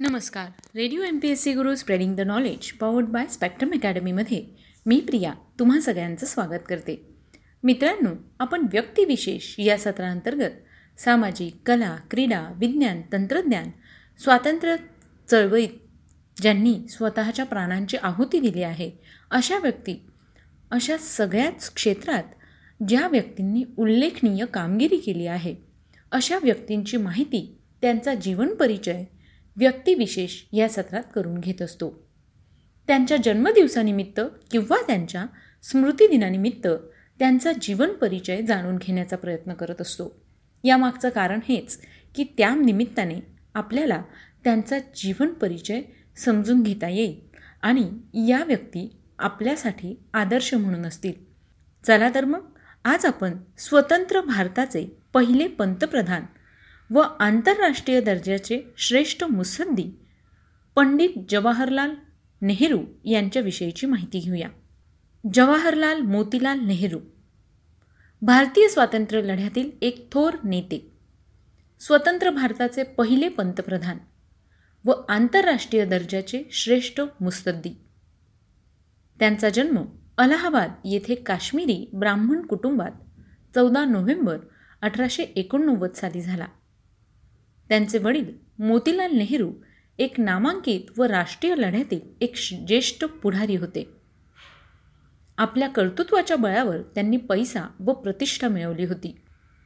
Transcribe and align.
नमस्कार. 0.00 0.50
Radio 0.74 1.02
M 1.02 1.18
P 1.18 1.28
S 1.28 1.40
C 1.42 1.52
Guru 1.52 1.74
spreading 1.74 2.14
the 2.16 2.20
knowledge 2.20 2.70
powered 2.72 3.06
by 3.06 3.26
spectrum 3.26 3.70
अकॅडमीमध्ये 3.70 4.42
मी 4.86 4.98
प्रिया 5.00 5.32
तुम्हा 5.58 5.80
सगळ्यांचं 5.80 6.26
स्वागत 6.26 6.68
करते. 6.68 6.94
मित्रांनो 7.64 8.10
आपण 8.40 8.66
व्यक्तिविशेष 8.72 9.54
या 9.58 9.78
सत्रांतर्गत 9.78 11.00
सामाजिक 11.00 11.56
कला 11.66 11.96
क्रीडा 12.10 12.40
विज्ञान 12.56 13.00
तंत्रज्ञान 13.12 13.70
स्वातंत्र्य 14.18 14.76
चळवळीत 15.28 16.40
ज्यांनी 16.42 16.78
स्वतःच्या 16.88 17.44
प्राणांची 17.44 17.96
आहुती 18.02 18.40
दिली 18.40 18.62
आहे 18.62 18.90
अशा 19.30 19.58
व्यक्ती 19.58 20.00
अशा 20.70 20.96
सगळ्याच 20.98 21.72
क्षेत्रात 21.74 22.34
ज्या 22.88 23.08
व्यक्तींनी 23.08 23.64
उल्लेखनीय 23.76 24.44
कामगिरी 24.44 24.96
केली 24.96 25.26
आहे 25.26 25.54
अशा 26.12 26.38
व्यक्तींची 26.42 26.96
माहिती 26.96 27.58
त्यांचा 27.82 28.14
जीवन 28.14 28.54
परिचय 28.54 29.04
व्यक्तिविशेष 29.58 30.42
या 30.52 30.68
सत्रात 30.68 31.02
करून 31.14 31.38
घेत 31.38 31.62
असतो. 31.62 32.08
त्यांच्या 32.86 33.16
जन्मदिवसानिमित्त 33.24 34.20
किंवा 34.50 34.76
त्यांच्या 34.86 35.26
स्मृतिदिनानिमित्त 35.62 36.68
त्यांचा 37.18 37.52
जीवन 37.52 37.88
परिचय 37.88 38.42
जाणून 38.42 38.76
घेण्याचा 38.76 39.16
प्रयत्न 39.16 39.54
करत 39.54 39.80
असतो. 39.80 40.20
यामागचं 40.64 41.08
कारण 41.08 41.40
हेच 41.48 41.78
की 42.14 42.24
त्या 42.24 42.54
निमित्ताने 42.54 43.14
आपल्याला 43.54 44.02
त्यांचा 44.44 44.78
जीवन 44.78 45.28
परिचय 45.28 45.80
समजून 46.16 46.62
घेता 46.62 46.88
येईल 46.88 47.20
आणि 47.62 47.90
या 48.28 48.44
व्यक्ती 48.44 48.96
आपल्यासाठी 49.18 50.00
आदर्श 50.14 50.54
म्हणून 50.54 50.86
असतील. 50.86 51.12
चला 51.86 52.10
तर 52.14 52.24
मग 52.24 52.44
आज 52.84 53.06
आपण 53.06 53.36
स्वतंत्र 53.58 54.20
भारताचे 54.20 54.98
पहिले 55.12 55.48
पंतप्रधान 55.48 56.22
व 56.90 56.98
आंतरराष्ट्रीय 56.98 58.00
दर्जाचे 58.00 58.60
श्रेष्ठ 58.76 59.24
मुसद्दी 59.24 60.00
पंडित 60.76 61.10
जवाहरलाल 61.28 61.94
नेहरू 62.42 62.80
यांच्याविषयीची 63.04 63.86
माहिती 63.86 64.18
घेऊया. 64.18 64.48
जवाहरलाल 65.34 66.00
मोतीलाल 66.00 66.58
नेहरू. 66.60 67.00
भारतीय 68.22 68.68
स्वातंत्र्य 68.68 69.22
लढ्यातील 69.22 69.70
एक 69.82 70.12
थोर 70.12 70.36
नेते. 70.44 70.92
स्वतंत्र 71.80 72.30
भारताचे 72.30 72.82
पहिले 72.82 73.28
पंतप्रधान 73.28 73.98
व 74.84 74.92
आंतरराष्ट्रीय 75.08 75.84
दर्जाचे 75.84 76.42
श्रेष्ठ 76.52 77.00
मुस्तद्दी 77.20 77.70
त्यांचा 79.18 79.48
जन्म 79.48 79.84
अलाहाबाद 80.18 80.72
येथे 80.84 81.14
काश्मीरी 81.14 81.90
ब्राह्मण 81.92 82.42
कुटुंबात 82.42 82.90
चौदा 83.54 83.84
नोव्हेंबर 83.84 84.38
अठराशे 84.82 85.22
एकोणनव्वद 85.22 85.92
साली 85.92 86.20
झाला. 86.20 86.46
त्यांचे 87.68 87.98
वडील 87.98 88.32
मोतीलाल 88.58 89.12
नेहरू 89.12 89.52
एक 89.98 90.20
नामांकित 90.20 90.98
व 90.98 91.02
राष्ट्रीय 91.02 91.54
लढ्यातील 91.56 92.00
एक 92.20 92.34
ज्येष्ठ 92.66 93.04
पुढारी 93.04 93.56
होते. 93.56 93.88
आपल्या 95.38 95.68
कर्तृत्वाच्या 95.68 96.36
बळावर 96.36 96.82
त्यांनी 96.82 97.16
पैसा 97.16 97.62
व 97.80 97.92
प्रतिष्ठा 97.92 98.48
मिळवली 98.48 98.84
होती. 98.84 99.16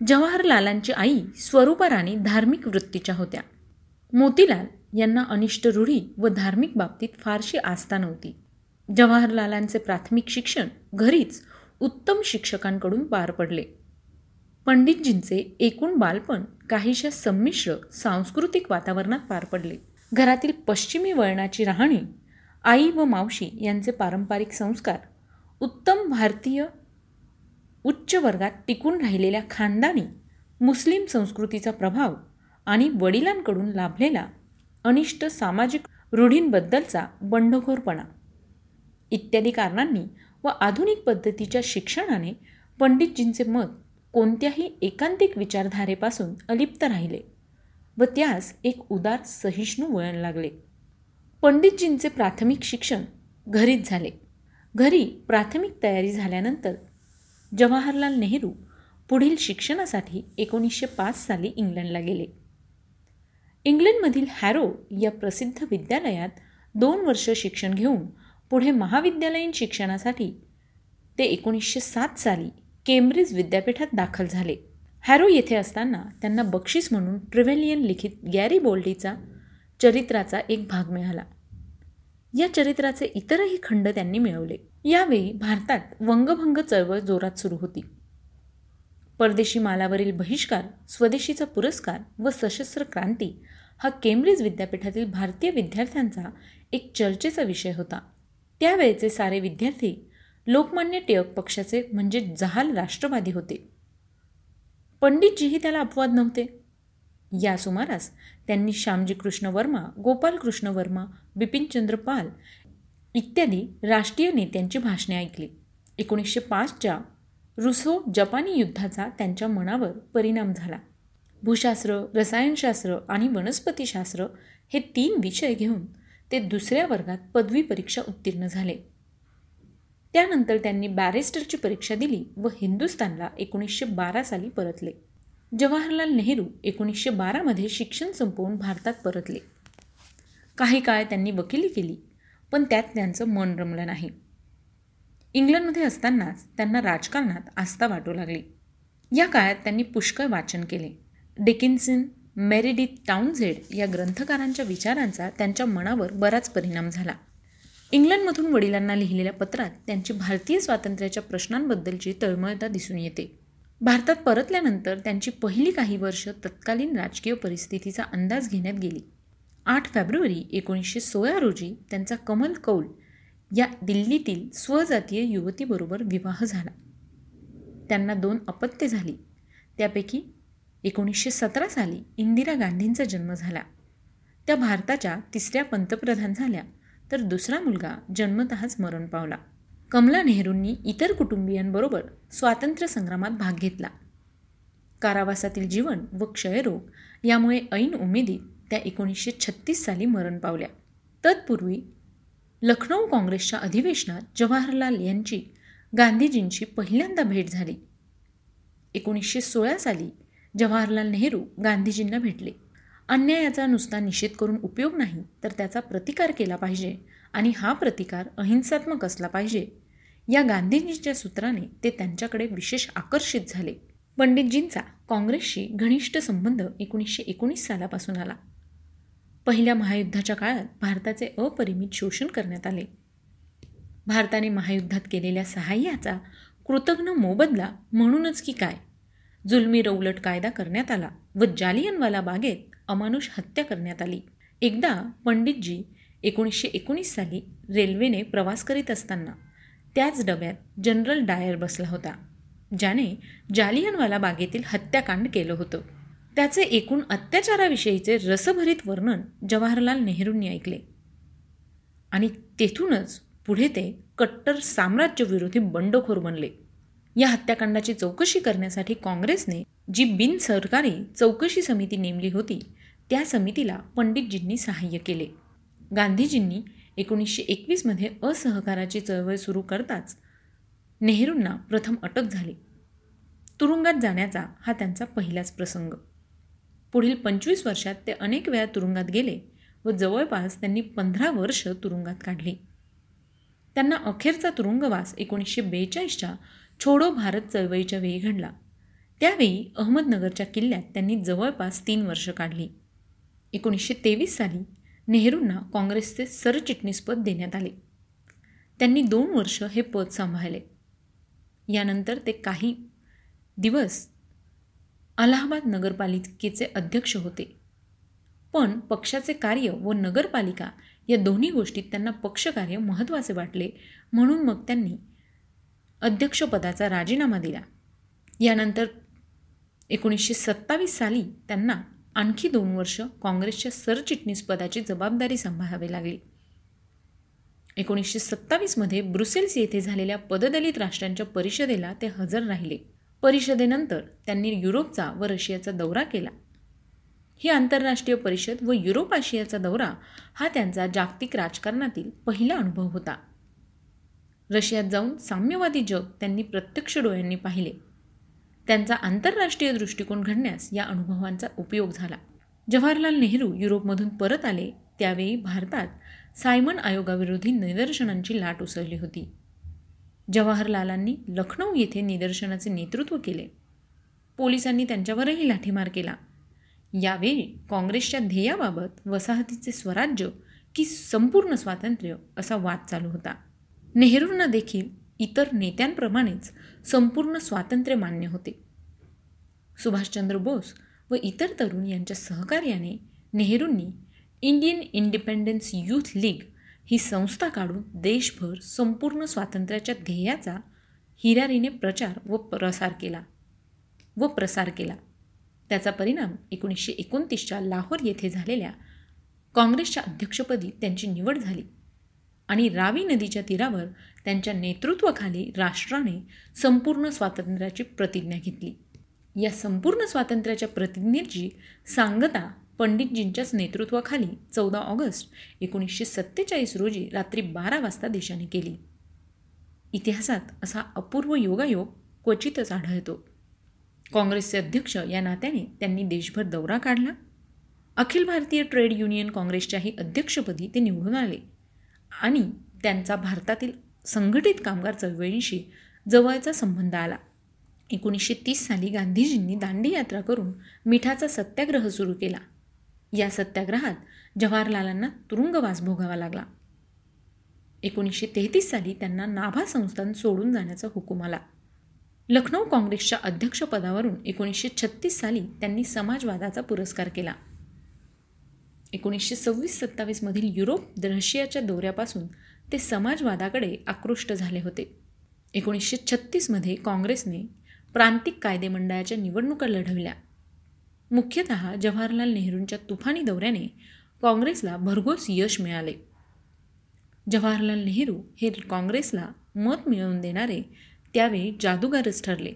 जवाहरलालांची 0.07 0.93
आई 0.93 1.21
स्वरूपा 1.37 1.89
राणी 1.89 2.15
धार्मिक 2.15 2.69
वृत्तीच्या 2.69 3.15
होत्या. 3.15 3.41
मोतीलाल 4.13 4.67
यांना 4.99 5.25
अनिष्ट 5.29 5.67
रूढी 5.67 6.15
व 6.19 6.29
धार्मिक 6.29 6.73
बाबतीत 6.77 7.09
फारशी 7.19 7.59
आस्था 7.59 7.99
नव्हती. 7.99 8.37
जवाहरलालांचे 8.97 9.79
प्राथमिक 9.79 10.29
शिक्षण 10.29 10.69
घरीच 10.95 11.43
उत्तम 11.81 12.17
शिक्षकांकडून 12.25 13.07
पार 13.07 13.31
पडले. 13.31 13.65
पंडितजींचे 14.67 15.57
एकूण 15.61 15.95
बालपण 15.95 16.45
काहीशा 16.71 17.11
संमिश्र 17.11 17.75
सांस्कृतिक 17.93 18.71
वातावरणात 18.71 19.19
पार 19.19 19.45
पडले. 19.45 19.77
घरातील 20.13 20.53
पश्चिमी 20.67 21.13
वळणाची 21.13 21.65
राहणी 21.65 21.99
आई 22.65 22.91
व 22.91 23.05
मावशी 23.05 23.49
यांचे 23.61 23.91
पारंपरिक 23.91 24.53
संस्कार 24.53 24.99
उत्तम 25.61 26.09
भारतीय 26.11 26.65
उच्च 27.85 28.15
वर्गात 28.15 28.51
टिकून 28.67 29.01
राहिलेल्या 29.01 29.41
खानदानी 29.51 30.03
मुस्लिम 30.61 31.05
संस्कृतीचा 31.05 31.71
प्रभाव 31.71 32.15
आणि 32.67 32.91
वडिलांकडून 33.01 33.69
लाभलेला 33.69 34.27
अनिष्ट 34.85 35.25
सामाजिक 35.25 35.89
रूढींबद्दलचा 36.13 37.07
बंडखोरपणा. 37.23 38.03
इत्यादी 39.11 39.51
कारणांनी 39.51 40.05
व 40.45 40.49
आधुनिक 40.49 40.99
पद्धतीच्या 40.99 41.61
शिक्षणाने 41.65 42.33
पंडितजींचे 42.81 43.45
मत 43.45 43.67
कोणत्याही 44.13 44.79
एकांतिक 44.83 45.39
विचारधारेपासून 45.39 46.35
अलिप्त 46.49 46.85
राहिले 46.85 47.21
व 47.99 48.05
त्यास 48.05 48.55
एक 48.65 48.93
उदार 48.93 49.23
सहिष्णू 49.23 49.87
वळण 49.87 50.15
लागले. 50.15 50.51
पंडितजींचे 51.43 52.09
प्राथमिक 52.09 52.63
शिक्षण 52.63 53.05
घरीच 53.49 53.91
झाले. 53.91 54.11
घरी 54.77 55.05
प्राथमिक 55.05 55.83
तयारी 55.83 56.13
झाल्यानंतर 56.13 56.75
जवाहरलाल 57.59 58.15
नेहरू 58.15 58.51
पुढील 59.09 59.37
शिक्षणासाठी 59.37 60.25
एकोणीसशे 60.39 60.87
पाच 60.87 61.27
साली 61.27 61.49
इंग्लंडला 61.57 62.01
गेले. 62.01 62.27
इंग्लंडमधील 63.65 64.27
हॅरो 64.29 64.71
या 65.01 65.11
प्रसिद्ध 65.11 65.65
विद्यालयात 65.71 66.29
दोन 66.75 67.01
वर्ष 67.01 67.31
शिक्षण 67.37 67.75
घेऊन 67.75 68.07
पुढे 68.51 68.71
महाविद्यालयीन 68.71 69.51
शिक्षणासाठी 69.55 70.41
ते 71.19 71.25
एकोणीसशे 71.25 71.81
सात 71.81 72.19
साली 72.19 72.49
केम्ब्रिज 72.87 73.35
विद्यापीठात 73.35 73.87
दाखल 73.93 74.27
झाले. 74.27 74.57
हॅरो 75.01 75.29
येथे 75.29 75.55
असताना 75.55 76.05
त्यांना 76.21 76.43
बक्षीस 76.43 76.89
म्हणून 76.93 77.19
ट्रिव्हेलियन 77.19 77.79
लिखित 77.79 78.11
गॅरी 78.33 78.59
बोल्डीचा 78.59 79.15
चरित्राचा 79.83 80.41
एक 80.49 80.67
भाग 80.69 80.91
मिळाला. 80.91 81.25
या 82.39 82.55
चरित्राचे 82.55 83.05
इतरही 83.05 83.57
खंड 83.63 83.89
त्यांनी 83.89 84.19
मिळवले. 84.19 84.57
यावेळी 84.85 85.33
भारतात 85.33 85.81
वंगभंग 86.01 86.59
चळवळ 86.59 86.99
जोरात 86.99 87.39
सुरू 87.39 87.57
होती. 87.61 87.81
परदेशी 89.19 89.59
मालावरील 89.59 90.13
बहिष्कार 90.13 90.63
स्वदेशीचा 90.89 91.45
पुरस्कार 91.45 92.01
व 92.19 92.31
सशस्त्र 92.31 92.83
क्रांती 92.83 93.43
हा 93.79 93.89
केम्ब्रिज 93.89 94.43
विद्यापीठातील 94.43 95.05
भारतीय 95.05 95.51
विद्यार्थ्यांचा 95.51 96.31
एक 96.73 96.93
चर्चेचा 96.97 97.43
विषय 97.43 97.73
होता. 97.73 98.01
त्यावेळेचे 98.61 99.09
सारे 99.09 99.41
विद्यार्थी 99.41 100.09
लोकमान्य 100.47 100.99
टिळक 100.99 101.33
पक्षाचे 101.33 101.83
म्हणजे 101.93 102.35
जहाल 102.39 102.77
राष्ट्रवादी 102.77 103.31
होते. 103.31 103.69
पंडितजीही 105.01 105.59
त्याला 105.63 105.81
अपवाद 105.81 106.11
नव्हते. 106.11 106.59
या 107.43 107.57
सुमारास 107.57 108.11
त्यांनी 108.47 108.73
श्यामजी 108.73 109.15
कृष्ण 109.15 109.47
वर्मा 109.47 109.83
गोपाल 109.99 110.37
कृष्ण 110.37 110.67
वर्मा 110.67 111.05
बिपिनचंद्र 111.37 111.97
पाल 111.97 112.29
इत्यादी 113.15 113.79
राष्ट्रीय 113.83 114.33
नेत्यांची 114.33 114.79
भाषणे 114.79 115.17
ऐकली. 115.17 115.49
एकोणीसशे 115.99 116.41
पाचच्या 116.41 116.99
रुसो 117.57 118.03
जपानी 118.15 118.55
युद्धाचा 118.55 119.09
त्यांच्या 119.19 119.49
मनावर 119.49 119.93
परिणाम 119.93 120.53
झाला. 120.53 120.79
भूशास्त्र 121.43 122.07
रसायनशास्त्र 122.15 122.99
आणि 123.09 123.29
वनस्पतीशास्त्र 123.29 124.27
हे 124.73 124.81
तीन 124.81 125.21
विषय 125.23 125.55
घेऊन 125.55 125.87
ते 126.33 126.41
दुसऱ्या 126.41 126.87
वर्गात 126.87 127.19
पदवी 127.35 127.63
परीक्षा 127.63 128.03
उत्तीर्ण 128.09 128.47
झाले. 128.47 128.92
त्यानंतर 130.13 130.57
त्यांनी 130.57 130.89
बॅरिस्टरची 130.89 131.57
परीक्षा 131.57 131.95
दिली 131.95 132.25
व 132.37 132.49
हिंदुस्थानला 132.49 133.29
एकोणीसशे 133.39 133.85
बारा 133.85 134.23
साली 134.23 134.49
परतले. 134.49 134.91
जवाहरलाल 135.59 136.11
नेहरू 136.11 136.45
एकोणीसशे 136.65 137.11
बारामध्ये 137.11 137.69
शिक्षण 137.69 138.13
संपवून 138.13 138.57
भारतात 138.57 138.95
परतले. 138.95 139.39
काही 140.59 140.81
काळ 140.81 141.05
त्यांनी 141.05 141.31
वकिली 141.31 141.69
केली 141.69 141.97
पण 142.53 142.65
त्यात 142.65 142.83
त्यांचं 142.83 143.25
मन 143.25 143.59
रमलं 143.59 143.87
नाही. 143.87 144.11
इंग्लंडमध्ये 145.35 145.83
असतानाच 145.83 146.45
त्यांना 146.57 146.83
राजकारणात 146.83 147.51
आस्था 147.57 147.87
वाटू 147.87 148.13
लागली. 148.13 148.43
या 149.17 149.27
काळात 149.27 149.55
त्यांनी 149.55 149.83
पुष्कळ 149.83 150.27
वाचन 150.27 150.65
केले. 150.65 150.91
डिकिन्सन 151.39 152.03
मेरिडिथ 152.37 152.87
टाउनझेड 153.07 153.75
या 153.75 153.87
ग्रंथकारांच्या 153.93 154.65
विचारांचा 154.65 155.31
त्यांच्या 155.31 155.67
मनावर 155.67 156.13
बराच 156.13 156.51
परिणाम 156.51 156.91
झाला. 156.91 157.13
इंग्लंडमधून 157.93 158.53
वडिलांना 158.53 158.95
लिहिलेल्या 158.95 159.33
पत्रात 159.33 159.71
त्यांची 159.87 160.13
भारतीय 160.13 160.61
स्वातंत्र्याच्या 160.61 161.23
प्रश्नांबद्दलची 161.23 162.15
तळमळता 162.23 162.69
दिसून 162.69 162.99
येते. 162.99 163.39
भारतात 163.81 164.17
परतल्यानंतर 164.17 164.99
त्यांची 164.99 165.31
पहिली 165.31 165.71
काही 165.71 165.97
वर्ष 165.97 166.29
तत्कालीन 166.29 166.99
राजकीय 166.99 167.35
परिस्थितीचा 167.35 168.03
अंदाज 168.03 168.51
घेण्यात 168.51 168.75
गेली. 168.75 169.01
आठ 169.67 169.95
फेब्रुवारी 169.95 170.45
एकोणीसशे 170.53 171.01
सोळा 171.01 171.39
रोजी 171.39 171.77
त्यांचा 171.91 172.17
कमल 172.17 172.53
कौल 172.53 172.87
या 173.57 173.67
दिल्लीतील 173.83 174.51
स्वजातीय 174.51 175.21
युवतीबरोबर 175.21 176.03
विवाह 176.03 176.45
झाला. 176.45 176.71
त्यांना 177.89 178.15
दोन 178.15 178.39
अपत्ये 178.49 178.89
झाली. 178.89 179.17
त्यापैकी 179.79 180.23
एकोणीसशे 180.85 181.31
सतरा 181.31 181.69
साली 181.69 182.03
इंदिरा 182.17 182.55
गांधींचा 182.55 183.05
जन्म 183.05 183.35
झाला. 183.35 183.63
त्या 184.47 184.57
भारताच्या 184.57 185.17
तिसऱ्या 185.35 185.65
पंतप्रधान 185.65 186.33
झाल्या. 186.35 186.63
तर 187.13 187.21
दुसरा 187.21 187.61
मुलगा 187.61 187.95
जन्मतःच 188.17 188.77
मरण 188.81 189.07
पावला. 189.07 189.37
कमला 189.91 190.23
नेहरूंनी 190.23 190.77
इतर 190.85 191.13
कुटुंबियांबरोबर 191.13 192.03
स्वातंत्र्य 192.33 192.87
संग्रामात 192.87 193.31
भाग 193.31 193.55
घेतला. 193.55 193.89
कारावासातील 195.03 195.69
जीवन 195.69 195.99
व 196.13 196.25
क्षयरोग 196.25 196.81
यामुळे 197.25 197.61
ऐन 197.73 197.95
उमेदीत 197.95 198.41
त्या 198.71 198.79
एकोणीसशे 198.79 199.31
छत्तीस 199.41 199.85
साली 199.85 200.07
मरण 200.07 200.39
पावल्या. 200.39 200.69
तत्पूर्वी 201.25 201.83
लखनौ 202.63 203.07
काँग्रेसच्या 203.07 203.59
अधिवेशनात 203.59 204.23
जवाहरलाल 204.37 205.01
यांची 205.01 205.43
गांधीजींची 205.99 206.65
पहिल्यांदा 206.65 207.23
भेट 207.23 207.49
झाली. 207.49 207.75
एकोणीसशे 208.95 209.41
सोळा 209.41 209.79
साली 209.79 210.11
जवाहरलाल 210.59 211.09
नेहरू 211.09 211.45
गांधीजींना 211.65 212.19
भेटले. 212.19 212.72
अन्यायाचा 213.09 213.67
नुसता 213.67 214.01
निषेध 214.01 214.31
करून 214.31 214.57
उपयोग 214.63 214.97
नाही 214.97 215.23
तर 215.45 215.53
त्याचा 215.53 215.81
प्रतिकार 215.81 216.31
केला 216.31 216.57
पाहिजे 216.57 216.97
आणि 217.33 217.53
हा 217.57 217.73
प्रतिकार 217.73 218.29
अहिंसात्मक 218.39 219.05
असला 219.05 219.29
पाहिजे. 219.29 219.67
या 220.29 220.43
गांधीजींच्या 220.43 221.15
सूत्राने 221.15 221.61
ते 221.85 221.91
त्यांच्याकडे 221.91 222.47
विशेष 222.47 222.89
आकर्षित 222.97 223.41
झाले. 223.49 223.75
पंडितजींचा 224.19 224.81
काँग्रेसशी 224.81 225.67
घनिष्ठ 225.67 226.19
संबंध 226.19 226.63
एकोणीसशे 226.81 227.23
एकोणीस 227.23 227.67
सालापासून 227.67 228.17
आला. 228.17 228.35
पहिल्या 229.47 229.75
महायुद्धाच्या 229.75 230.37
काळात 230.37 230.65
भारताचे 230.81 231.35
अपरिमित 231.39 231.89
शोषण 231.93 232.27
करण्यात 232.27 232.67
आले. 232.67 232.85
भारताने 234.07 234.49
महायुद्धात 234.49 235.01
केलेल्या 235.11 235.45
सहाय्याचा 235.45 236.19
कृतज्ञ 236.67 237.11
मोबदला 237.11 237.73
म्हणूनच 237.93 238.43
की 238.43 238.53
काय? 238.53 238.75
जुलमी 239.49 239.83
रौलट 239.83 240.21
कायदा 240.21 240.51
करण्यात 240.51 240.91
आला 240.91 241.09
व 241.35 241.45
जालियनवाला 241.59 242.21
बागेत 242.21 242.72
अमानुष 242.93 243.29
हत्या 243.39 243.65
करण्यात 243.65 244.03
आली. 244.03 244.21
एकदा 244.63 245.11
पंडितजी 245.25 245.83
एकोणीसशे 246.23 246.69
एकोणीस 246.69 247.15
साली 247.15 247.41
रेल्वेने 247.75 248.23
प्रवास 248.23 248.65
करीत 248.65 248.91
असताना 248.91 249.33
त्याच 249.95 250.27
डब्यात 250.27 250.55
जनरल 250.85 251.25
डायर 251.25 251.57
बसला 251.57 251.89
होता 251.89 252.13
ज्याने 252.79 253.15
जालियनवाला 253.55 254.19
बागेतील 254.19 254.63
हत्याकांड 254.67 255.29
केलं 255.35 255.53
होतं. 255.53 255.81
त्याचे 256.37 256.63
एकूण 256.63 257.01
अत्याचाराविषयीचे 257.11 258.17
रसभरीत 258.17 258.87
वर्णन 258.87 259.21
जवाहरलाल 259.49 260.01
नेहरूंनी 260.01 260.49
ऐकले. 260.49 260.79
आणि 262.11 262.29
तेथूनच 262.61 263.21
पुढे 263.47 263.69
ते 263.69 264.05
कट्टर 264.19 264.57
साम्राज्यविरोधी 264.57 265.59
बंडखोर 265.59 266.19
बनले. 266.19 266.51
या 267.17 267.29
हत्याकांडाची 267.29 267.95
चौकशी 267.95 268.41
करण्यासाठी 268.41 268.95
काँग्रेसने 268.95 269.65
जी 269.95 270.05
बिनसरकारी 270.05 270.93
चौकशी 271.17 271.63
समिती 271.63 271.97
नेमली 271.97 272.29
होती 272.29 272.61
त्या 273.13 273.25
समितीला 273.25 273.77
पंडितजींनी 273.77 274.57
सहाय्य 274.57 274.99
केले. 274.99 275.27
गांधीजींनी 275.97 276.63
एकोणीसशे 276.97 277.43
एकवीसमध्ये 277.43 278.11
असहकाराची 278.23 279.01
चळवळ 279.01 279.37
सुरू 279.37 279.61
करताच 279.61 280.17
नेहरूंना 281.01 281.57
प्रथम 281.57 281.95
अटक 282.03 282.23
झाली. 282.23 282.55
तुरुंगात 283.61 283.95
जाण्याचा 284.03 284.47
हा 284.61 284.73
त्यांचा 284.73 285.05
पहिलाच 285.05 285.53
प्रसंग. 285.53 285.95
पुढील 286.93 287.15
पंचवीस 287.15 287.67
वर्षात 287.67 287.95
ते 288.07 288.13
अनेक 288.13 288.49
वेळा 288.49 288.67
तुरुंगात 288.67 289.05
गेले 289.05 289.39
व 289.85 289.91
जवळपास 289.91 290.61
त्यांनी 290.61 290.81
पंधरा 290.81 291.31
वर्ष 291.31 291.69
तुरुंगात 291.69 292.17
काढली. 292.25 292.55
त्यांना 293.75 293.97
अखेरचा 293.97 294.51
तुरुंगवास 294.59 295.15
एकोणीसशे 295.19 295.61
बेचाळीसच्या 295.61 296.35
छोडो 296.81 297.11
भारत 297.11 297.43
चळवळीच्या 297.43 297.99
वेळी 297.99 298.19
घडला. 298.19 298.51
त्यावेळी 299.21 299.73
अहमदनगरच्या 299.77 300.47
किल्ल्यात 300.47 300.83
त्यांनी 300.83 301.25
जवळपास 301.25 301.87
तीन 301.87 302.07
वर्ष 302.07 302.29
काढली. 302.29 302.69
एकोणीसशे 303.53 303.95
तेवीस 303.95 304.37
साली 304.37 304.59
नेहरूंना 305.09 305.61
काँग्रेसचे 305.73 306.27
सरचिटणीसपद 306.27 307.19
देण्यात 307.19 307.57
आले. 307.57 307.71
त्यांनी 308.79 309.03
दोन 309.03 309.31
वर्ष 309.31 309.63
हे 309.63 309.83
पद 309.83 310.09
सांभाळले. 310.09 310.61
यानंतर 311.69 312.19
ते 312.19 312.33
काही 312.33 312.77
दिवस 313.57 314.09
अलाहाबाद 315.19 315.63
नगरपालिकेचे 315.67 316.67
अध्यक्ष 316.75 317.17
होते. 317.17 317.61
पण 318.53 318.81
पक्षाचे 318.81 319.33
कार्य 319.33 319.71
व 319.71 319.93
नगरपालिका 319.93 320.71
या 321.09 321.17
दोन्ही 321.17 321.51
गोष्टीत 321.51 321.83
त्यांना 321.83 322.11
पक्षकार्य 322.11 322.77
महत्त्वाचे 322.77 323.33
वाटले 323.33 323.71
म्हणून 324.13 324.43
मग 324.43 324.67
त्यांनी 324.67 324.97
अध्यक्षपदाचा 326.01 326.89
राजीनामा 326.89 327.39
दिला. 327.39 327.61
यानंतर 328.41 328.87
एकोणीसशे 329.91 330.35
सत्तावीस 330.35 330.99
साली 330.99 331.23
त्यांना 331.23 331.83
आणखी 332.15 332.49
दोन 332.49 332.77
वर्ष 332.77 333.01
काँग्रेसच्या 333.23 333.73
सरचिटणीसपदाची 333.73 334.81
जबाबदारी 334.81 335.37
सांभाळावी 335.37 335.93
लागली. 335.93 336.19
एकोणीसशे 337.77 338.19
सत्तावीसमध्ये 338.19 339.01
ब्रुसेल्स 339.01 339.57
येथे 339.57 339.81
झालेल्या 339.81 340.19
पददलित 340.19 340.79
राष्ट्रांच्या 340.79 341.27
परिषदेला 341.27 341.95
ते 342.03 342.07
हजर 342.07 342.43
राहिले. 342.43 342.79
परिषदेनंतर 343.23 344.01
त्यांनी 344.27 344.49
युरोपचा 344.49 345.13
व 345.13 345.25
रशियाचा 345.25 345.71
दौरा 345.71 346.03
केला. 346.03 346.29
ही 347.39 347.49
आंतरराष्ट्रीय 347.49 348.17
परिषद 348.17 348.57
व 348.63 348.73
युरोप 348.73 349.15
आशियाचा 349.15 349.59
दौरा 349.59 349.95
हा 350.35 350.49
त्यांचा 350.49 350.87
जागतिक 350.87 351.37
राजकारणातील 351.37 352.11
पहिला 352.11 352.57
अनुभव 352.57 352.89
होता. 352.89 353.17
रशियात 354.51 354.85
जाऊन 354.85 355.17
साम्यवादी 355.17 355.81
जग 355.81 356.05
त्यांनी 356.21 356.43
प्रत्यक्ष 356.43 356.99
डोळ्यांनी 356.99 357.37
पाहिले. 357.37 357.92
त्यांचा 358.67 358.95
आंतरराष्ट्रीय 358.95 359.73
दृष्टिकोन 359.73 360.23
घडण्यास 360.23 360.69
या 360.73 360.85
अनुभवांचा 360.85 361.47
उपयोग 361.59 361.91
झाला. 361.95 362.17
जवाहरलाल 362.71 363.15
नेहरू 363.15 363.55
युरोपमधून 363.55 364.09
परत 364.09 364.45
आले 364.45 364.71
त्यावेळी 364.99 365.37
भारतात 365.37 365.89
सायमन 366.39 366.79
आयोगाविरोधी 366.79 367.51
निदर्शनांची 367.51 368.41
लाट 368.41 368.63
उसळली 368.63 368.99
होती. 368.99 369.33
जवाहरलालांनी 370.33 371.17
लखनौ 371.29 371.75
येथे 371.75 372.01
निदर्शनाचे 372.01 372.71
नेतृत्व 372.71 373.17
केले. 373.25 373.49
पोलिसांनी 374.37 374.85
त्यांच्यावरही 374.85 375.49
लाठीमार 375.49 375.89
केला. 375.89 376.15
यावेळी 377.03 377.59
काँग्रेसच्या 377.71 378.21
ध्येयाबाबत 378.21 379.07
वसाहतीचे 379.07 379.73
स्वराज्य 379.73 380.29
की 380.75 380.85
संपूर्ण 380.85 381.55
स्वातंत्र्य 381.55 382.15
असा 382.37 382.57
वाद 382.57 382.79
चालू 382.91 383.09
होता. 383.09 383.35
नेहरूंना 383.95 384.47
देखील 384.47 385.02
इतर 385.23 385.49
नेत्यांप्रमाणेच 385.53 386.51
संपूर्ण 386.85 387.39
स्वातंत्र्य 387.39 387.97
मान्य 387.97 388.27
होते. 388.27 388.61
सुभाषचंद्र 389.79 390.37
बोस 390.37 390.75
व 391.11 391.15
इतर 391.23 391.47
तरुण 391.61 391.87
यांच्या 391.87 392.17
सहकार्याने 392.17 392.97
नेहरूंनी 393.33 393.87
इंडियन 394.43 394.81
इंडिपेंडन्स 394.93 395.71
यूथ 395.75 396.11
लीग 396.17 396.43
ही 396.85 396.99
संस्था 396.99 397.49
काढून 397.49 397.83
देशभर 397.95 398.55
संपूर्ण 398.63 399.25
स्वातंत्र्याच्या 399.25 399.95
ध्येयाचा 400.03 400.57
हिरारीने 401.17 401.69
प्रचार 401.69 402.19
व 402.27 402.37
प्रसार 402.37 402.93
केला 403.01 403.23
व 404.17 404.27
प्रसार 404.27 404.69
केला. 404.69 404.95
त्याचा 405.69 405.91
परिणाम 405.91 406.31
एकोणीसशे 406.51 406.93
एकोणतीसच्या 406.93 407.61
लाहोर 407.61 407.99
येथे 408.05 408.31
झालेल्या 408.31 408.71
काँग्रेसच्या 409.55 410.03
अध्यक्षपदी 410.07 410.71
त्यांची 410.81 411.07
निवड 411.07 411.39
झाली. 411.39 411.63
आणि 412.53 412.69
रावी 412.69 413.05
नदीच्या 413.05 413.43
तीरावर 413.49 413.85
त्यांच्या 414.25 414.53
नेतृत्वाखाली 414.53 415.53
राष्ट्राने 415.57 416.29
संपूर्ण 416.63 417.09
स्वातंत्र्याची 417.09 417.83
प्रतिज्ञा 417.83 418.39
घेतली. 418.45 418.79
या 419.43 419.51
संपूर्ण 419.51 420.07
स्वातंत्र्याच्या 420.07 420.69
प्रतिज्ञेची 420.69 421.51
सांगता 421.87 422.53
पंडितजींच्याच 422.79 423.55
नेतृत्वाखाली 423.55 424.27
चौदा 424.55 424.79
ऑगस्ट 424.79 425.31
एकोणीसशे 425.61 426.05
सत्तेचाळीस 426.05 426.77
रोजी 426.77 427.09
रात्री 427.13 427.41
बारा 427.41 427.81
वाजता 427.81 428.09
देशाने 428.09 428.47
केली. 428.47 428.77
इतिहासात 429.93 430.41
असा 430.63 430.81
अपूर्व 430.97 431.35
योगायोग 431.35 431.89
क्वचितच 432.25 432.73
आढळतो. 432.73 433.25
काँग्रेसचे 434.15 434.59
अध्यक्ष 434.59 434.97
या 435.11 435.21
नात्याने 435.21 435.77
त्यांनी 435.81 436.03
देशभर 436.03 436.43
दौरा 436.43 436.79
काढला. 436.79 437.11
अखिल 437.97 438.25
भारतीय 438.25 438.63
ट्रेड 438.63 438.93
युनियन 438.93 439.31
काँग्रेसच्याही 439.31 439.93
अध्यक्षपदी 439.99 440.71
ते 440.75 440.81
निवडून 440.81 441.15
आले. 441.15 441.52
आणि 442.21 442.51
त्यांचा 442.83 443.17
भारतातील 443.17 443.73
संघटित 444.07 444.55
कामगार 444.65 444.95
चळवळींशी 444.95 445.63
जवळचा 446.11 446.53
संबंध 446.53 446.95
आला. 446.95 447.17
एकोणीसशे 447.91 448.35
तीस 448.47 448.67
साली 448.67 448.89
गांधीजींनी 448.89 449.55
दांडी 449.55 449.91
यात्रा 449.91 450.21
करून 450.21 450.53
मिठाचा 450.87 451.29
सत्याग्रह 451.29 451.89
सुरू 451.89 452.13
केला. 452.13 452.39
या 453.17 453.31
सत्याग्रहात 453.31 453.95
जवाहरलालांना 454.41 455.09
तुरुंगवास 455.31 455.81
भोगावा 455.81 456.17
लागला. 456.17 456.45
एकोणीसशे 457.83 458.27
तेहतीस 458.37 458.71
साली 458.71 458.95
त्यांना 458.95 459.27
नाभा 459.27 459.65
संस्थान 459.65 460.13
सोडून 460.13 460.53
जाण्याचा 460.53 460.89
हुकूम 460.95 461.23
आला. 461.23 461.39
लखनौ 462.29 462.65
काँग्रेसच्या 462.65 463.19
अध्यक्षपदावरून 463.23 464.15
एकोणीसशे 464.27 464.69
छत्तीस 464.77 465.21
साली 465.21 465.41
त्यांनी 465.41 465.85
समाजवादाचा 465.85 466.61
पुरस्कार 466.61 467.09
केला. 467.09 467.33
एकोणीसशे 468.93 469.37
सव्वीस 469.37 469.81
सत्तावीसमधील 469.81 470.53
युरोप 470.57 470.81
रशियाच्या 471.05 471.63
दौऱ्यापासून 471.63 472.27
ते 472.73 472.79
समाजवादाकडे 472.79 473.77
आकृष्ट 473.87 474.33
झाले 474.33 474.61
होते. 474.61 474.99
एकोणीसशे 475.55 475.97
छत्तीसमध्ये 475.97 476.75
काँग्रेसने 476.75 477.43
प्रांतिक 477.93 478.39
कायदेमंडळाच्या 478.43 479.19
निवडणुका 479.19 479.67
लढवल्या. 479.67 480.15
मुख्यतः 481.11 481.75
जवाहरलाल 481.75 482.33
नेहरूंच्या 482.33 482.79
तुफानी 482.91 483.23
दौऱ्याने 483.23 483.67
काँग्रेसला 484.23 484.77
भरघोस 484.77 485.27
यश 485.29 485.61
मिळाले. 485.61 485.93
जवाहरलाल 487.31 487.85
नेहरू 487.85 488.23
हे 488.37 488.51
काँग्रेसला 488.51 489.29
मत 489.55 489.89
मिळवून 489.89 490.21
देणारे 490.21 490.63
त्यावेळी 491.15 491.57
जादूगारच 491.61 492.25
ठरले. 492.25 492.53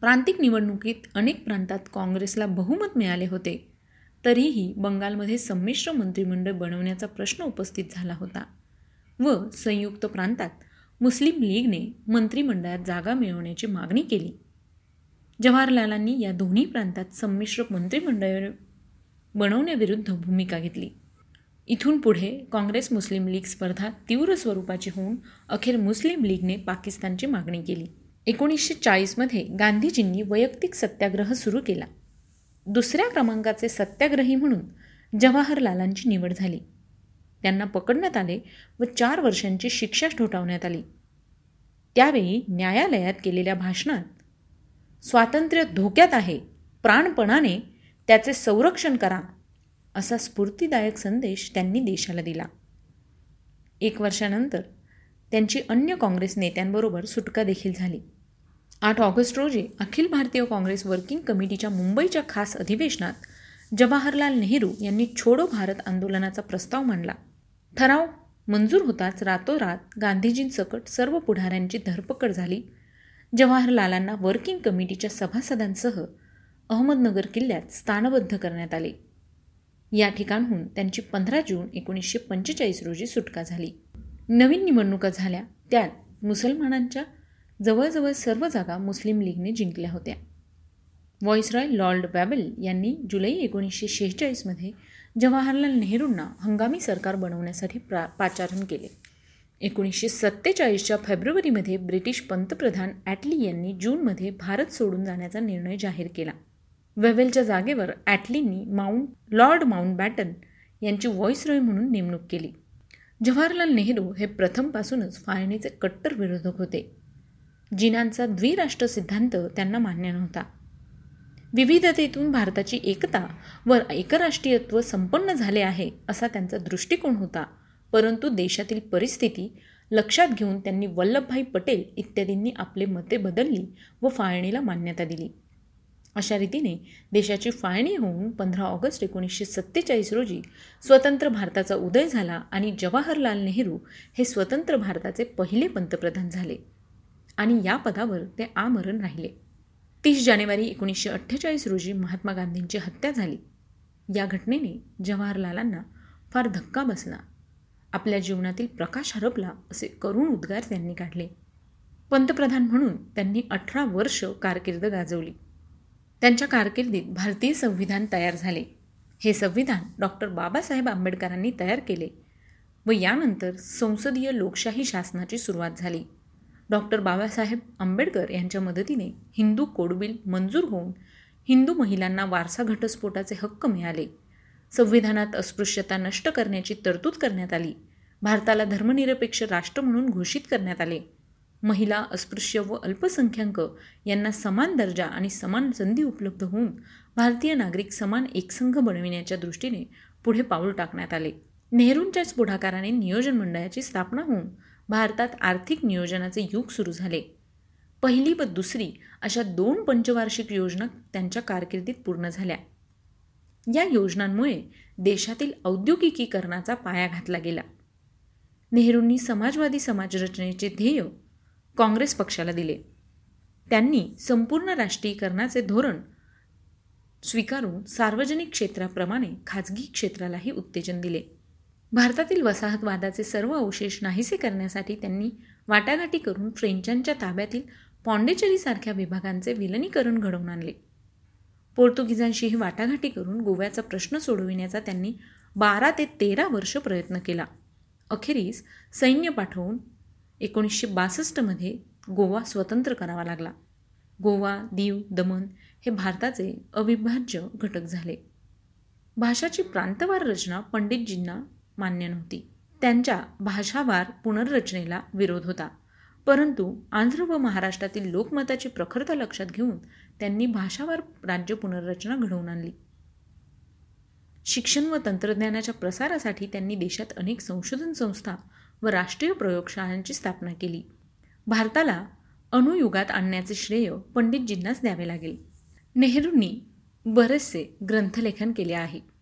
प्रांतिक 0.00 0.40
निवडणुकीत 0.40 0.94
अनेक 1.14 1.44
प्रांतात 1.44 1.78
काँग्रेसला 1.94 2.46
बहुमत 2.46 2.96
मिळाले 2.96 3.26
होते. 3.26 3.67
तरीही 4.24 4.72
बंगालमध्ये 4.76 5.38
संमिश्र 5.38 5.92
मंत्रिमंडळ 5.92 6.52
बनवण्याचा 6.52 7.06
प्रश्न 7.06 7.44
उपस्थित 7.44 7.84
झाला 7.90 8.14
होता 8.14 8.44
व 9.20 9.50
संयुक्त 9.50 10.06
प्रांतात 10.06 10.50
मुस्लिम 11.00 11.42
लीगने 11.42 11.92
मंत्रिमंडळात 12.08 12.78
जागा 12.86 13.14
मिळवण्याची 13.14 13.66
मागणी 13.66 14.02
केली. 14.02 14.32
जवाहरलालांनी 15.42 16.20
या 16.20 16.32
दोन्ही 16.32 16.64
प्रांतात 16.64 17.14
संमिश्र 17.14 17.62
मंत्रिमंडळ 17.70 18.50
बनवण्याविरुद्ध 19.34 20.14
भूमिका 20.14 20.58
घेतली. 20.58 20.90
इथून 21.68 22.00
पुढे 22.00 22.38
काँग्रेस 22.52 22.92
मुस्लिम 22.92 23.28
लीग 23.28 23.44
स्पर्धा 23.44 23.88
तीव्र 24.08 24.34
स्वरूपाची 24.34 24.90
होऊन 24.90 25.16
अखेर 25.48 25.76
मुस्लिम 25.76 26.24
लीगने 26.24 26.56
पाकिस्तानची 26.56 27.26
मागणी 27.26 27.62
केली. 27.62 27.86
एकोणीसशे 28.26 28.74
चाळीसमध्ये 28.74 29.42
गांधीजींनी 29.58 30.22
वैयक्तिक 30.22 30.74
सत्याग्रह 30.74 31.32
सुरू 31.32 31.60
केला. 31.66 31.84
दुसऱ्या 32.70 33.08
क्रमांकाचे 33.08 33.68
सत्याग्रही 33.68 34.34
म्हणून 34.34 34.60
जवाहरलालांची 35.20 36.08
निवड 36.08 36.32
झाली. 36.36 36.60
त्यांना 37.42 37.64
पकडण्यात 37.64 38.16
आले 38.16 38.40
व 38.80 38.84
चार 38.84 39.20
वर्षांची 39.20 39.70
शिक्षा 39.70 40.08
ठोठावण्यात 40.08 40.64
आली. 40.64 40.82
त्यावेळी 41.96 42.44
न्यायालयात 42.48 43.14
केलेल्या 43.24 43.54
भाषणात 43.54 44.04
स्वातंत्र्य 45.04 45.64
धोक्यात 45.64 46.14
आहे 46.14 46.40
प्राणपणाने 46.82 47.58
त्याचे 48.06 48.32
संरक्षण 48.32 48.96
करा 48.96 49.20
असा 49.94 50.16
स्फूर्तीदायक 50.16 50.96
संदेश 50.96 51.50
त्यांनी 51.54 51.80
देशाला 51.80 52.22
दिला. 52.22 52.44
एक 53.80 54.00
वर्षानंतर 54.00 54.60
त्यांची 55.30 55.60
अन्य 55.68 55.96
काँग्रेस 55.96 56.38
नेत्यांबरोबर 56.38 57.04
सुटका 57.04 57.42
देखील 57.42 57.72
झाली. 57.76 58.00
आठ 58.82 59.00
ऑगस्ट 59.00 59.38
रोजी 59.38 59.66
अखिल 59.80 60.06
भारतीय 60.06 60.44
काँग्रेस 60.44 60.86
वर्किंग 60.86 61.20
कमिटीच्या 61.20 61.70
मुंबईच्या 61.70 62.22
खास 62.28 62.56
अधिवेशनात 62.56 63.12
जवाहरलाल 63.78 64.38
नेहरू 64.38 64.70
यांनी 64.82 65.06
छोडो 65.16 65.46
भारत 65.46 65.74
आंदोलनाचा 65.86 66.42
प्रस्ताव 66.42 66.82
मांडला. 66.82 67.12
ठराव 67.76 68.06
मंजूर 68.48 68.82
होताच 68.82 69.22
रातोरात 69.22 69.78
गांधीजींसकट 70.00 70.86
सर्व 70.86 71.18
पुढाऱ्यांची 71.18 71.78
धरपकड 71.86 72.32
झाली. 72.32 72.62
जवाहरलालांना 73.36 74.14
वर्किंग 74.20 74.58
कमिटीच्या 74.58 75.10
सभासदांसह 75.10 76.04
अहमदनगर 76.68 77.26
किल्ल्यात 77.34 77.72
स्थानबद्ध 77.72 78.36
करण्यात 78.36 78.74
आले. 78.74 78.92
या 79.92 80.08
ठिकाणहून 80.08 80.66
त्यांची 80.66 81.02
पंधरा 81.02 81.40
जून 81.40 81.66
एकोणीसशे 81.74 82.18
पंचेचाळीस 82.18 82.82
रोजी 82.82 83.06
सुटका 83.06 83.42
झाली. 83.42 83.70
नवीन 84.28 84.64
निवडणुका 84.64 85.08
झाल्या. 85.14 85.42
त्यात 85.70 86.24
मुसलमानांच्या 86.24 87.02
जवळजवळ 87.64 88.12
सर्व 88.12 88.48
जागा 88.48 88.78
मुस्लिम 88.78 89.20
लीगने 89.20 89.52
जिंकल्या 89.52 89.90
होत्या. 89.90 90.14
व्हॉइसरॉय 91.22 91.66
लॉर्ड 91.66 92.06
बॅबल 92.14 92.50
यांनी 92.62 92.94
जुलै 93.10 93.30
एकोणीसशे 93.30 93.88
शेहेचाळीसमध्ये 93.88 94.70
जवाहरलाल 95.20 95.70
नेहरूंना 95.70 96.28
हंगामी 96.40 96.80
सरकार 96.80 97.14
बनवण्यासाठी 97.14 97.78
प्रा 97.78 98.06
पाचारण 98.06 98.64
केले. 98.64 98.88
एकोणीसशे 99.60 100.08
सत्तेचाळीसच्या 100.08 100.96
फेब्रुवारीमध्ये 100.96 101.76
ब्रिटिश 101.76 102.20
पंतप्रधान 102.20 102.92
ॲटली 103.06 103.44
यांनी 103.44 103.72
जूनमध्ये 103.80 104.30
भारत 104.30 104.72
सोडून 104.72 105.04
जाण्याचा 105.04 105.40
निर्णय 105.40 105.76
जाहीर 105.76 106.06
केला. 106.16 106.32
वेवेलच्या 106.96 107.42
जागेवर 107.42 107.90
ॲटलींनी 108.06 108.64
माउंट 108.64 109.34
लॉर्ड 109.34 109.62
माउंट 109.62 109.96
बॅटन 109.96 110.32
यांची 110.82 111.08
व्हॉइसरॉय 111.08 111.60
म्हणून 111.60 111.90
नेमणूक 111.92 112.20
केली. 112.30 112.52
जवाहरलाल 113.24 113.70
नेहरू 113.70 114.12
हे 114.12 114.26
प्रथमपासूनच 114.26 115.24
फाळणीचे 115.24 115.68
कट्टर 115.68 116.14
विरोधक 116.14 116.58
होते. 116.58 116.94
जिनांचा 117.76 118.26
द्विराष्ट्र 118.26 118.86
सिद्धांत 118.86 119.36
त्यांना 119.56 119.78
मान्य 119.78 120.12
नव्हता. 120.12 120.42
विविधतेतून 121.54 122.30
भारताची 122.30 122.78
एकता 122.84 123.26
व 123.66 123.76
एकराष्ट्रीयत्व 123.90 124.80
संपन्न 124.80 125.32
झाले 125.32 125.60
आहे 125.60 125.90
असा 126.08 126.26
त्यांचा 126.28 126.58
दृष्टिकोन 126.58 127.16
होता. 127.16 127.44
परंतु 127.92 128.28
देशातील 128.28 128.80
परिस्थिती 128.80 129.52
लक्षात 129.90 130.28
घेऊन 130.28 130.60
त्यांनी 130.60 130.86
वल्लभभाई 130.86 131.42
पटेल 131.42 131.84
इत्यादींनी 131.96 132.52
आपले 132.56 132.84
मते 132.84 133.16
बदलली 133.16 133.66
व 134.02 134.08
फाळणीला 134.08 134.60
मान्यता 134.60 135.04
दिली. 135.04 135.28
अशा 136.14 136.38
रीतीने 136.38 136.74
देशाची 137.12 137.50
फाळणी 137.50 137.96
होऊन 137.96 138.30
पंधरा 138.30 138.62
ऑगस्ट 138.62 139.04
एकोणीसशे 139.04 139.44
सत्तेचाळीस 139.44 140.12
रोजी 140.12 140.40
स्वतंत्र 140.86 141.28
भारताचा 141.28 141.74
उदय 141.74 142.08
झाला 142.08 142.40
आणि 142.50 142.74
जवाहरलाल 142.78 143.40
नेहरू 143.40 143.78
हे 144.18 144.24
स्वतंत्र 144.24 144.76
भारताचे 144.76 145.24
पहिले 145.24 145.68
पंतप्रधान 145.68 146.28
झाले. 146.28 146.56
आणि 147.38 147.60
या 147.64 147.76
पदावर 147.76 148.24
ते 148.24 148.52
आमरण 148.56 149.00
राहिले. 149.00 149.28
तीस 150.04 150.24
जानेवारी 150.24 150.66
एकोणीसशे 150.66 151.10
अठ्ठेचाळीस 151.10 151.66
रोजी 151.66 151.92
महात्मा 151.92 152.32
गांधींची 152.32 152.78
हत्या 152.78 153.10
झाली. 153.10 153.36
या 154.16 154.26
घटनेने 154.26 154.84
जवाहरलालांना 155.04 155.82
फार 156.32 156.48
धक्का 156.48 156.82
बसला. 156.82 157.16
आपल्या 157.92 158.18
जीवनातील 158.18 158.66
प्रकाश 158.66 159.12
हरपला 159.14 159.50
असे 159.70 159.86
करुण 159.86 160.28
उद्गार 160.28 160.60
त्यांनी 160.68 160.94
काढले. 160.94 161.28
पंतप्रधान 162.10 162.62
म्हणून 162.62 163.10
त्यांनी 163.10 163.42
अठरा 163.50 163.84
वर्ष 163.84 164.24
कारकीर्द 164.42 164.84
गाजवली. 164.84 165.32
त्यांच्या 166.20 166.48
कारकिर्दीत 166.48 167.02
भारतीय 167.02 167.52
संविधान 167.52 168.06
तयार 168.12 168.36
झाले. 168.36 168.64
हे 169.20 169.32
संविधान 169.32 169.82
डॉक्टर 169.98 170.28
बाबासाहेब 170.28 170.88
आंबेडकरांनी 170.88 171.50
तयार 171.60 171.80
केले 171.80 172.08
व 172.86 172.90
यानंतर 172.90 173.56
संसदीय 173.56 174.30
लोकशाही 174.34 174.84
शासनाची 174.84 175.38
सुरुवात 175.38 175.70
झाली. 175.78 176.04
डॉक्टर 176.70 177.00
बाबासाहेब 177.00 177.58
आंबेडकर 177.78 178.30
यांच्या 178.30 178.60
मदतीने 178.60 179.10
हिंदू 179.38 179.64
कोडबिल 179.64 180.16
मंजूर 180.26 180.64
होऊन 180.64 180.92
हिंदू 181.48 181.74
महिलांना 181.74 182.24
वारसा 182.24 182.62
घटस्फोटाचे 182.62 183.34
हक्क 183.42 183.66
मिळाले. 183.66 184.06
संविधानात 184.72 185.36
अस्पृश्यता 185.36 185.96
नष्ट 185.96 186.28
करण्याची 186.28 186.74
तरतूद 186.84 187.12
करण्यात 187.12 187.52
आली. 187.52 187.72
भारताला 188.22 188.64
धर्मनिरपेक्ष 188.64 189.42
राष्ट्र 189.42 189.82
म्हणून 189.82 190.08
घोषित 190.10 190.40
करण्यात 190.50 190.80
आले. 190.80 191.00
महिला 191.62 192.04
अस्पृश्य 192.12 192.60
व 192.60 192.74
अल्पसंख्याक 192.74 193.60
यांना 194.06 194.30
समान 194.30 194.76
दर्जा 194.76 195.06
आणि 195.06 195.30
समान 195.30 195.70
संधी 195.70 196.02
उपलब्ध 196.02 196.44
होऊन 196.44 196.66
भारतीय 197.16 197.54
नागरिक 197.54 197.92
समान 197.92 198.24
एकसंघ 198.34 198.78
बनविण्याच्या 198.78 199.38
दृष्टीने 199.38 199.84
पुढे 200.24 200.42
पाऊल 200.42 200.72
टाकण्यात 200.72 201.14
आले. 201.14 201.32
नेहरूंच्याच 201.72 202.32
पुढाकाराने 202.32 202.90
नियोजन 202.90 203.36
मंडळाची 203.36 203.82
स्थापना 203.82 204.22
होऊन 204.22 204.48
भारतात 204.88 205.28
आर्थिक 205.40 205.84
नियोजनाचे 205.84 206.48
युग 206.52 206.68
सुरू 206.68 206.92
झाले. 206.92 207.22
पहिली 208.02 208.32
व 208.32 208.42
दुसरी 208.42 208.92
अशा 209.22 209.42
दोन 209.42 209.84
पंचवार्षिक 209.84 210.52
योजना 210.52 210.86
त्यांच्या 211.12 211.42
कारकिर्दीत 211.42 211.94
पूर्ण 212.06 212.28
झाल्या. 212.28 212.56
या 213.74 213.84
योजनांमुळे 213.84 214.62
देशातील 214.98 215.52
औद्योगिकीकरणाचा 215.64 216.74
पाया 216.74 217.08
घातला 217.08 217.38
गेला. 217.38 217.60
नेहरूंनी 218.72 219.18
समाजवादी 219.18 219.78
समाजरचनेचे 219.78 220.68
ध्येय 220.68 221.02
काँग्रेस 221.76 222.14
पक्षाला 222.14 222.52
दिले. 222.52 222.82
त्यांनी 223.70 224.16
संपूर्ण 224.18 224.68
राष्ट्रीयकरणाचे 224.68 225.60
धोरण 225.60 226.00
स्वीकारून 227.22 227.84
सार्वजनिक 227.84 228.50
क्षेत्राप्रमाणे 228.50 229.30
खाजगी 229.46 229.90
क्षेत्रालाही 229.92 230.50
उत्तेजन 230.50 231.00
दिले. 231.00 231.37
भारतातील 231.92 232.42
वसाहतवादाचे 232.42 233.24
सर्व 233.24 233.52
अवशेष 233.52 233.98
नाहीसे 234.02 234.36
करण्यासाठी 234.36 234.94
त्यांनी 234.94 235.30
वाटाघाटी 235.68 236.18
करून 236.18 236.50
फ्रेंचांच्या 236.50 237.14
ताब्यातील 237.14 237.62
पॉंडेचेरीसारख्या 238.04 238.92
विभागांचे 238.92 239.52
विलनीकरण 239.52 240.18
घडवून 240.18 240.48
आणले. 240.48 240.72
पोर्तुगीजांशीही 241.76 242.54
वाटाघाटी 242.54 243.08
करून 243.08 243.40
गोव्याचा 243.40 243.82
प्रश्न 243.82 244.18
सोडविण्याचा 244.18 244.80
त्यांनी 244.80 245.12
बारा 245.56 245.90
ते 245.90 246.04
तेरा 246.04 246.48
वर्ष 246.48 246.76
प्रयत्न 246.76 247.18
केला. 247.18 247.44
अखेरीस 248.10 248.64
सैन्य 248.92 249.28
पाठवून 249.28 249.78
एकोणीसशे 250.40 250.86
बासष्टमध्ये 250.86 251.78
गोवा 252.10 252.44
स्वतंत्र 252.44 252.94
करावा 252.94 253.24
लागला. 253.24 253.52
गोवा 254.22 254.66
दीव 254.72 255.00
दमन 255.10 255.42
हे 255.86 255.90
भारताचे 255.90 256.64
अविभाज्य 256.74 257.40
घटक 257.54 257.82
झाले. 257.82 258.16
भाषाची 259.16 259.62
प्रांतवार 259.62 260.22
रचना 260.22 260.60
पंडितजींना 260.60 261.42
मान्य 261.78 262.08
नव्हती. 262.08 262.50
त्यांच्या 262.80 263.22
भाषावार 263.40 264.10
पुनर्रचनेला 264.24 265.00
विरोध 265.14 265.46
होता. 265.46 265.68
परंतु 266.26 266.80
आंध्र 266.92 267.22
व 267.22 267.38
महाराष्ट्रातील 267.38 268.10
लोकमताची 268.10 268.68
प्रखरता 268.68 269.14
लक्षात 269.14 269.46
घेऊन 269.46 269.78
त्यांनी 270.20 270.46
भाषावार 270.46 271.00
राज्य 271.24 271.54
पुनर्रचना 271.54 272.16
घडवून 272.16 272.48
आणली. 272.48 272.72
शिक्षण 274.46 274.84
व 274.84 274.96
तंत्रज्ञानाच्या 275.06 275.74
प्रसारासाठी 275.74 276.46
त्यांनी 276.46 276.74
देशात 276.74 277.06
अनेक 277.16 277.40
संशोधन 277.40 277.92
संस्था 277.92 278.36
व 278.82 278.86
राष्ट्रीय 278.86 279.32
प्रयोगशाळांची 279.32 280.14
स्थापना 280.14 280.52
केली. 280.52 280.82
भारताला 281.46 282.06
अणुयुगात 282.52 283.10
आणण्याचे 283.10 283.54
श्रेय 283.54 283.92
पंडितजींनाच 284.14 284.80
द्यावे 284.82 285.08
लागेल. 285.08 285.36
नेहरूंनी 285.94 286.60
बरेचसे 287.06 287.76
ग्रंथलेखन 287.88 288.52
केले 288.52 288.72
आहे. 288.72 289.17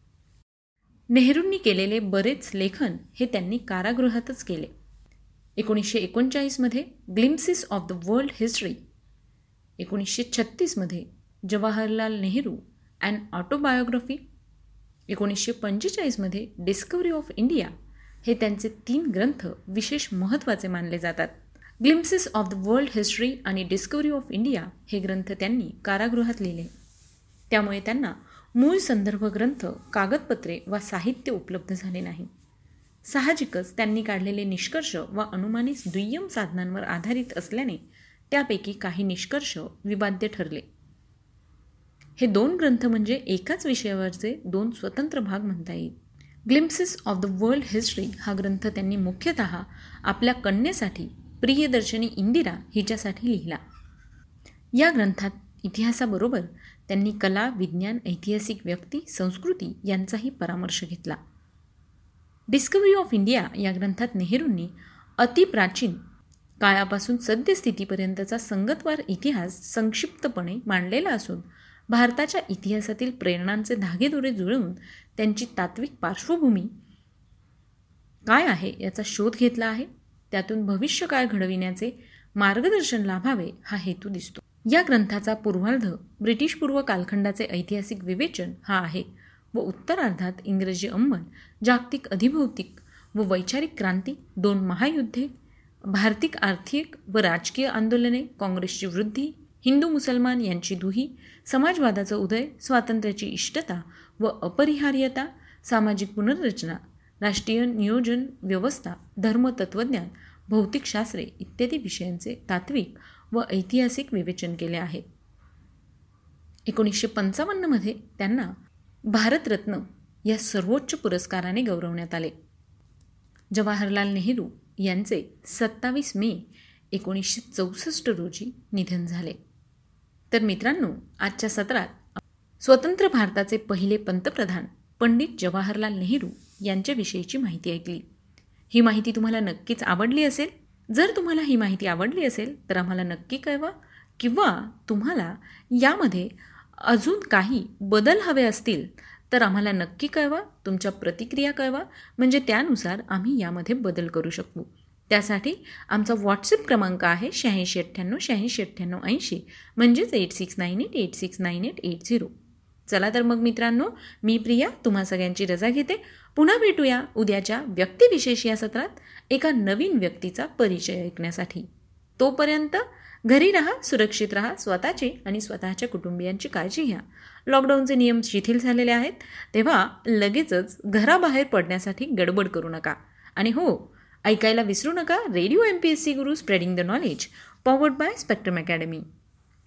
नेहरूंनी 1.08 1.58
केलेले 1.58 1.98
बरेच 1.98 2.50
लेखन 2.54 2.96
हे 3.14 3.26
त्यांनी 3.26 3.58
कारागृहातच 3.58 4.44
केले. 4.44 4.66
एकोणीसशे 5.56 5.98
एकोणचाळीसमध्ये 5.98 6.82
glimpses 7.16 7.64
of 7.70 7.82
the 7.88 8.00
world 8.04 8.30
history 8.40 8.74
एकोणीसशे 9.78 10.22
छत्तीसमध्ये 10.32 11.04
जवाहरलाल 11.50 12.20
नेहरू 12.20 12.56
अँड 13.02 13.18
ऑटोबायोग्राफी 13.32 14.16
एकोणीसशे 15.08 15.52
पंचेचाळीसमध्ये 15.52 16.46
डिस्कवरी 16.58 17.10
ऑफ 17.10 17.30
इंडिया 17.36 17.68
हे 18.26 18.34
त्यांचे 18.34 18.68
तीन 18.68 19.06
ग्रंथ 19.06 19.46
विशेष 19.68 20.08
महत्त्वाचे 20.12 20.68
मानले 20.68 20.98
जातात. 20.98 21.28
Glimpses 21.84 22.28
of 22.34 22.48
the 22.48 22.54
world 22.66 22.90
history 22.94 23.36
आणि 23.44 23.64
डिस्कवरी 23.64 24.10
ऑफ 24.10 24.30
इंडिया 24.30 24.66
हे 24.88 25.00
ग्रंथ 25.00 25.32
त्यांनी 25.32 25.70
कारागृहात 25.84 26.40
लिहिले. 26.40 26.66
त्यामुळे 27.50 27.80
त्यांना 27.80 28.12
मूळ 28.56 28.78
संदर्भ 28.78 29.24
ग्रंथ 29.24 29.66
कागदपत्रे 29.92 30.60
वा 30.66 30.78
साहित्य 30.78 31.32
उपलब्ध 31.32 31.72
झाले 31.72 32.00
नाही. 32.00 32.26
साहजिकच 33.04 33.76
त्यांनी 33.76 34.02
काढलेले 34.02 34.44
निष्कर्ष 34.44 34.96
व 34.96 35.20
अनुमानित 35.32 35.74
दुय्यम 35.86 36.26
साधनांवर 36.26 36.82
आधारित 36.82 37.38
असल्याने 37.38 37.76
त्यापैकी 38.30 38.72
काही 38.72 39.04
निष्कर्ष 39.04 39.58
विवाद्य 39.84 40.28
ठरले. 40.28 40.60
हे 42.20 42.26
दोन 42.26 42.56
ग्रंथ 42.56 42.86
म्हणजे 42.86 43.14
एकाच 43.14 43.66
विषयावरचे 43.66 44.40
दोन 44.44 44.70
स्वतंत्र 44.70 45.20
भाग 45.20 45.40
म्हणता 45.40 45.72
येईल. 45.72 45.94
Glimpses 46.50 46.96
of 47.06 47.16
the 47.18 47.38
world 47.40 47.64
history 47.66 48.06
हा 48.20 48.34
ग्रंथ 48.38 48.66
त्यांनी 48.66 48.96
मुख्यतः 48.96 49.62
आपल्या 50.04 50.34
कन्येसाठी 50.34 51.06
प्रियदर्शनी 51.40 52.06
इंदिरा 52.06 52.54
हिच्यासाठी 52.74 53.30
लिहिला. 53.30 53.56
या 54.72 54.90
ग्रंथात 54.90 55.30
इतिहासाबरोबर 55.66 56.40
त्यांनी 56.88 57.12
कला 57.12 57.48
विज्ञान 57.48 57.98
ऐतिहासिक 58.06 58.58
व्यक्ती 58.64 59.04
संस्कृती 59.08 59.76
यांचाही 59.84 60.30
परामर्श 60.30 60.84
घेतला. 60.84 61.16
डिस्कवरी 62.48 62.94
ऑफ 62.94 63.08
इंडिया 63.12 63.48
या 63.58 63.72
ग्रंथात 63.72 64.14
नेहरूंनी 64.14 64.68
अतिप्राचीन 65.18 65.94
काळापासून 66.60 67.16
सद्यस्थितीपर्यंतचा 67.16 68.38
संगतवार 68.38 69.02
इतिहास 69.08 69.62
संक्षिप्तपणे 69.74 70.56
मांडलेला 70.66 71.10
असून 71.10 71.40
भारताच्या 71.88 72.40
इतिहासातील 72.50 73.10
प्रेरणांचे 73.10 73.74
धागेदोरे 73.74 74.30
जुळवून 74.30 74.72
त्यांची 75.16 75.44
तात्विक 75.58 75.92
पार्श्वभूमी 76.02 76.66
काय 78.26 78.46
आहे 78.46 78.72
याचा 78.80 79.02
शोध 79.04 79.36
घेतला 79.36 79.66
आहे. 79.66 79.86
त्यातून 80.30 80.66
भविष्य 80.66 81.06
काय 81.06 81.26
घडविण्याचे 81.26 81.90
मार्गदर्शन 82.34 83.02
लाभावे 83.02 83.50
हा 83.64 83.76
हेतू 83.76 84.08
दिसतो. 84.08 84.45
या 84.66 84.82
ग्रंथाचा 84.82 85.34
पूर्वार्ध 85.34 85.86
ब्रिटिशपूर्व 86.20 86.80
कालखंडाचे 86.82 87.46
ऐतिहासिक 87.50 88.04
विवेचन 88.04 88.52
हा 88.64 88.78
आहे 88.78 89.02
व 89.54 89.60
उत्तरार्धात 89.60 90.40
इंग्रजी 90.44 90.88
अंमल 90.88 91.20
जागतिक 91.64 92.08
अधिभौतिक 92.08 92.80
व 93.14 93.22
वैचारिक 93.32 93.78
क्रांती 93.78 94.14
दोन 94.36 94.64
महायुद्धे 94.66 95.26
भारतीक 95.84 96.36
आर्थिक 96.36 96.96
व 97.08 97.18
राजकीय 97.18 97.66
आंदोलने 97.66 98.22
काँग्रेसची 98.40 98.86
वृद्धी 98.86 99.30
हिंदू 99.64 99.88
मुसलमान 99.88 100.40
यांची 100.40 100.74
दुही 100.74 101.08
समाजवादाचा 101.46 102.16
उदय 102.16 102.46
स्वातंत्र्याची 102.60 103.26
इष्टता 103.26 103.80
व 104.20 104.28
अपरिहार्यता 104.42 105.26
सामाजिक 105.64 106.12
पुनर्रचना 106.14 106.76
राष्ट्रीय 107.20 107.64
नियोजन 107.66 108.26
व्यवस्था 108.42 108.92
धर्मतत्वज्ञान 109.16 110.08
भौतिकशास्त्रे 110.48 111.22
इत्यादी 111.40 111.78
विषयांचे 111.78 112.34
तात्विक 112.48 112.98
व 113.32 113.42
ऐतिहासिक 113.50 114.14
विवेचन 114.14 114.54
केले 114.54 114.76
आहे. 114.76 115.02
एकोणीसशे 116.66 117.06
पंचावन्नमध्ये 117.06 117.94
त्यांना 118.18 118.52
भारतरत्न 119.04 119.78
या 120.24 120.38
सर्वोच्च 120.38 120.94
पुरस्काराने 120.94 121.62
गौरवण्यात 121.62 122.14
आले. 122.14 122.30
जवाहरलाल 123.54 124.08
नेहरू 124.08 124.48
यांचे 124.78 125.22
सत्तावीस 125.46 126.12
मे 126.16 126.40
एकोणीसशे 126.92 127.40
चौसष्ट 127.40 128.08
रोजी 128.08 128.54
निधन 128.72 129.06
झाले. 129.06 129.32
तर 130.32 130.42
मित्रांनो 130.42 130.88
आजच्या 131.18 131.50
सत्रात 131.50 132.18
स्वतंत्र 132.60 133.08
भारताचे 133.08 133.56
पहिले 133.56 133.96
पंतप्रधान 133.96 134.64
पंडित 135.00 135.28
जवाहरलाल 135.38 135.98
नेहरू 135.98 136.28
यांच्याविषयीची 136.64 137.38
माहिती 137.38 137.70
ऐकली. 137.70 138.00
ही 138.68 138.80
माहिती 138.80 139.10
तुम्हाला 139.10 139.40
नक्कीच 139.40 139.82
आवडली 139.82 140.24
असेल 140.24 140.65
जर 140.94 141.10
तुम्हाला 141.16 141.42
ही 141.42 141.56
माहिती 141.56 141.86
आवडली 141.86 142.24
असेल 142.24 142.54
तर 142.68 142.76
आम्हाला 142.76 143.02
नक्की 143.02 143.36
कळवा 143.36 143.70
किंवा 144.20 144.70
तुम्हाला 144.88 145.34
यामध्ये 145.80 146.28
अजून 146.78 147.20
काही 147.20 147.66
बदल 147.80 148.20
हवे 148.20 148.42
असतील 148.42 148.86
तर 149.32 149.42
आम्हाला 149.42 149.72
नक्की 149.72 150.06
कळवा 150.06 150.40
तुमच्या 150.66 150.92
प्रतिक्रिया 150.92 151.52
कळवा. 151.52 151.82
म्हणजे 152.18 152.38
त्यानुसार 152.38 153.00
आम्ही 153.08 153.40
यामध्ये 153.40 153.74
बदल 153.74 154.06
करू 154.06 154.30
शकू. 154.30 154.62
त्यासाठी 155.10 155.64
आमचा 155.88 156.14
व्हॉट्सअप 156.14 156.66
क्रमांक 156.68 157.04
आहे 157.04 157.32
शहाऐंशी 157.32 157.78
अठ्ठ्याण्णव 157.78 158.16
शहाऐंशी 158.20 158.62
अठ्ठ्याण्णव 158.62 159.04
ऐंशी. 159.04 159.40
म्हणजेच 159.76 160.14
eight 160.14 160.32
six 160.32 160.54
nine 160.58 160.80
eight 160.80 160.96
eight 160.96 161.14
six 161.14 161.40
nine 161.40 161.64
eight 161.64 161.80
eight 161.80 162.04
zero 162.04 162.26
चला 162.88 163.10
तर 163.14 163.22
मग 163.22 163.36
मित्रांनो 163.36 163.88
मी 164.22 164.38
प्रिया 164.38 164.68
तुम्हा 164.84 165.04
सगळ्यांची 165.04 165.46
रजा 165.46 165.68
घेते. 165.68 166.02
पुन्हा 166.36 166.56
भेटूया 166.56 167.02
उद्याच्या 167.14 167.62
व्यक्तिविशेष 167.66 168.46
या 168.46 168.56
सत्रात 168.56 168.88
एका 169.30 169.50
नवीन 169.50 169.98
व्यक्तीचा 169.98 170.46
परिचय 170.46 171.04
ऐकण्यासाठी. 171.04 171.66
तोपर्यंत 172.20 172.76
घरी 173.26 173.50
राहा 173.52 173.72
सुरक्षित 173.82 174.32
राहा 174.32 174.54
स्वतःची 174.54 175.10
आणि 175.26 175.40
स्वतःच्या 175.40 175.88
कुटुंबियांची 175.88 176.48
काळजी 176.48 176.84
घ्या. 176.84 177.00
लॉकडाऊनचे 177.46 177.94
नियम 177.94 178.20
शिथिल 178.24 178.58
झालेले 178.58 178.90
आहेत 178.90 179.12
तेव्हा 179.54 179.88
लगेचच 180.06 180.76
घराबाहेर 180.84 181.44
पडण्यासाठी 181.44 182.04
गडबड 182.04 182.48
करू 182.48 182.68
नका. 182.68 182.94
आणि 183.36 183.50
हो 183.50 183.96
ऐकायला 184.24 184.62
विसरू 184.62 184.92
नका 184.92 185.18
radio 185.34 185.62
M 185.62 185.78
P 185.82 185.90
S 185.90 186.04
C 186.04 186.12
Guru 186.12 186.34
spreading 186.34 186.76
the 186.76 186.80
knowledge 186.80 187.26
powered 187.64 187.92
by 187.92 188.12
Spectrum 188.18 188.58
academy 188.58 189.00